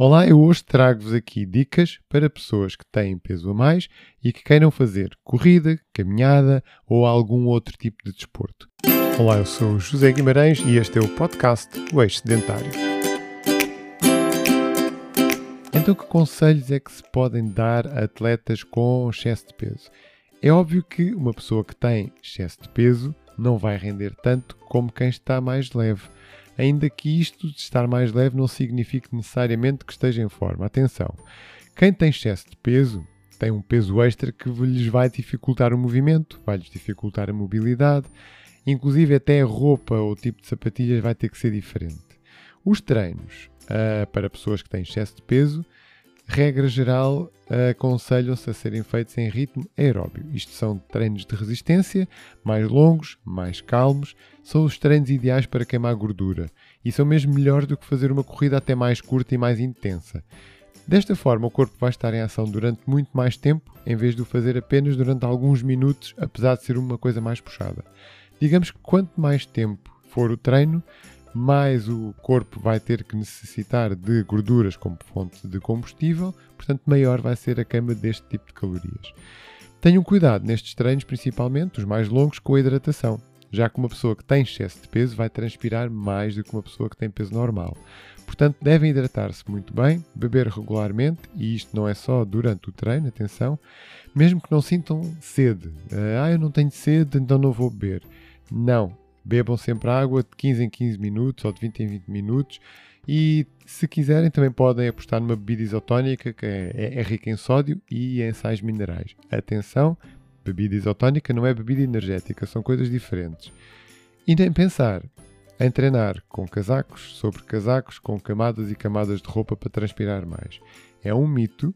[0.00, 3.88] Olá, eu hoje trago-vos aqui dicas para pessoas que têm peso a mais
[4.22, 8.68] e que queiram fazer corrida, caminhada ou algum outro tipo de desporto.
[9.18, 12.70] Olá, eu sou José Guimarães e este é o podcast O Eixo Sedentário.
[15.74, 19.90] Então, que conselhos é que se podem dar a atletas com excesso de peso?
[20.40, 24.92] É óbvio que uma pessoa que tem excesso de peso não vai render tanto como
[24.92, 26.02] quem está mais leve
[26.58, 30.66] ainda que isto de estar mais leve não signifique necessariamente que esteja em forma.
[30.66, 31.14] Atenção,
[31.76, 33.06] quem tem excesso de peso
[33.38, 38.06] tem um peso extra que lhes vai dificultar o movimento, vai-lhes dificultar a mobilidade,
[38.66, 42.18] inclusive até a roupa ou o tipo de sapatilhas vai ter que ser diferente.
[42.64, 45.64] Os treinos uh, para pessoas que têm excesso de peso
[46.28, 47.32] regra geral,
[47.70, 50.26] aconselham-se a serem feitos em ritmo aeróbio.
[50.32, 52.06] Isto são treinos de resistência,
[52.44, 56.50] mais longos, mais calmos, são os treinos ideais para queimar gordura
[56.84, 60.22] e são mesmo melhores do que fazer uma corrida até mais curta e mais intensa.
[60.86, 64.22] Desta forma, o corpo vai estar em ação durante muito mais tempo, em vez de
[64.22, 67.84] o fazer apenas durante alguns minutos, apesar de ser uma coisa mais puxada.
[68.40, 70.82] Digamos que quanto mais tempo for o treino,
[71.38, 77.20] mais o corpo vai ter que necessitar de gorduras como fonte de combustível, portanto, maior
[77.20, 79.12] vai ser a queima deste tipo de calorias.
[79.80, 83.20] Tenham cuidado nestes treinos, principalmente os mais longos, com a hidratação,
[83.52, 86.62] já que uma pessoa que tem excesso de peso vai transpirar mais do que uma
[86.62, 87.76] pessoa que tem peso normal.
[88.26, 93.06] Portanto, devem hidratar-se muito bem, beber regularmente, e isto não é só durante o treino,
[93.06, 93.58] atenção,
[94.12, 95.70] mesmo que não sintam sede.
[96.20, 98.02] Ah, eu não tenho sede, então não vou beber.
[98.50, 98.92] Não,
[99.28, 102.60] Bebam sempre água de 15 em 15 minutos ou de 20 em 20 minutos.
[103.06, 107.36] E se quiserem, também podem apostar numa bebida isotónica que é, é, é rica em
[107.36, 109.14] sódio e em sais minerais.
[109.30, 109.98] Atenção,
[110.42, 113.52] bebida isotónica não é bebida energética, são coisas diferentes.
[114.26, 115.02] E nem pensar
[115.60, 120.58] em treinar com casacos, sobre casacos, com camadas e camadas de roupa para transpirar mais.
[121.04, 121.74] É um mito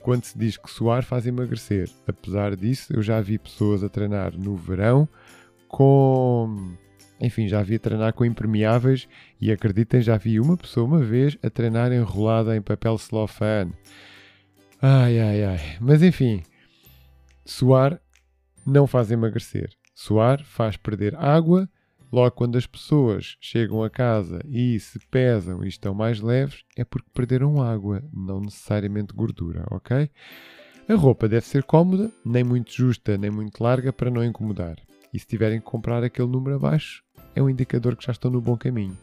[0.00, 1.90] quando se diz que suar faz emagrecer.
[2.06, 5.06] Apesar disso, eu já vi pessoas a treinar no verão
[5.68, 6.15] com
[7.26, 9.08] enfim, já vi treinar com impermeáveis
[9.40, 13.72] e acreditem, já vi uma pessoa uma vez a treinar enrolada em papel celofane.
[14.80, 15.60] Ai, ai, ai.
[15.80, 16.42] Mas enfim,
[17.44, 18.00] suar
[18.66, 19.70] não faz emagrecer.
[19.94, 21.68] Suar faz perder água.
[22.12, 26.84] Logo, quando as pessoas chegam a casa e se pesam e estão mais leves, é
[26.84, 30.08] porque perderam água, não necessariamente gordura, ok?
[30.88, 34.76] A roupa deve ser cómoda, nem muito justa, nem muito larga para não incomodar.
[35.12, 37.02] E se tiverem que comprar aquele número abaixo,
[37.36, 38.96] é um indicador que já estão no bom caminho.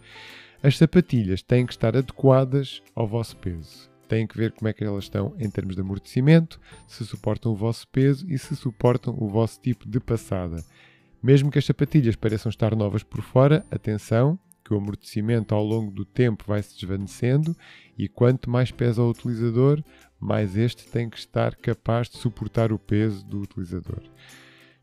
[0.62, 3.90] As sapatilhas têm que estar adequadas ao vosso peso.
[4.10, 7.56] Têm que ver como é que elas estão em termos de amortecimento, se suportam o
[7.56, 10.64] vosso peso e se suportam o vosso tipo de passada.
[11.22, 15.92] Mesmo que as sapatilhas pareçam estar novas por fora, atenção, que o amortecimento ao longo
[15.92, 17.56] do tempo vai se desvanecendo
[17.98, 19.84] e quanto mais pesa o utilizador,
[20.20, 24.02] mais este tem que estar capaz de suportar o peso do utilizador.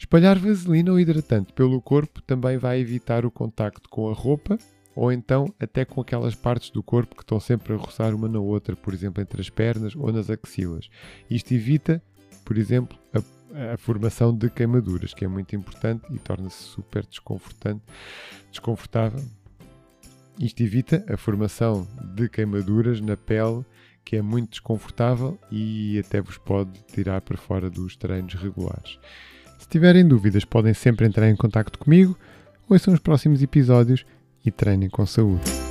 [0.01, 4.57] Espalhar vaselina ou hidratante pelo corpo também vai evitar o contacto com a roupa
[4.97, 8.41] ou então até com aquelas partes do corpo que estão sempre a roçar uma na
[8.41, 10.89] outra, por exemplo, entre as pernas ou nas axilas.
[11.29, 12.03] Isto evita,
[12.47, 17.83] por exemplo, a, a formação de queimaduras, que é muito importante e torna-se super desconfortante,
[18.51, 19.23] desconfortável.
[20.39, 21.87] Isto evita a formação
[22.17, 23.67] de queimaduras na pele,
[24.03, 28.99] que é muito desconfortável e até vos pode tirar para fora dos treinos regulares.
[29.61, 32.19] Se tiverem dúvidas, podem sempre entrar em contato comigo,
[32.69, 34.07] ouçam os próximos episódios
[34.45, 35.70] e treinem com saúde.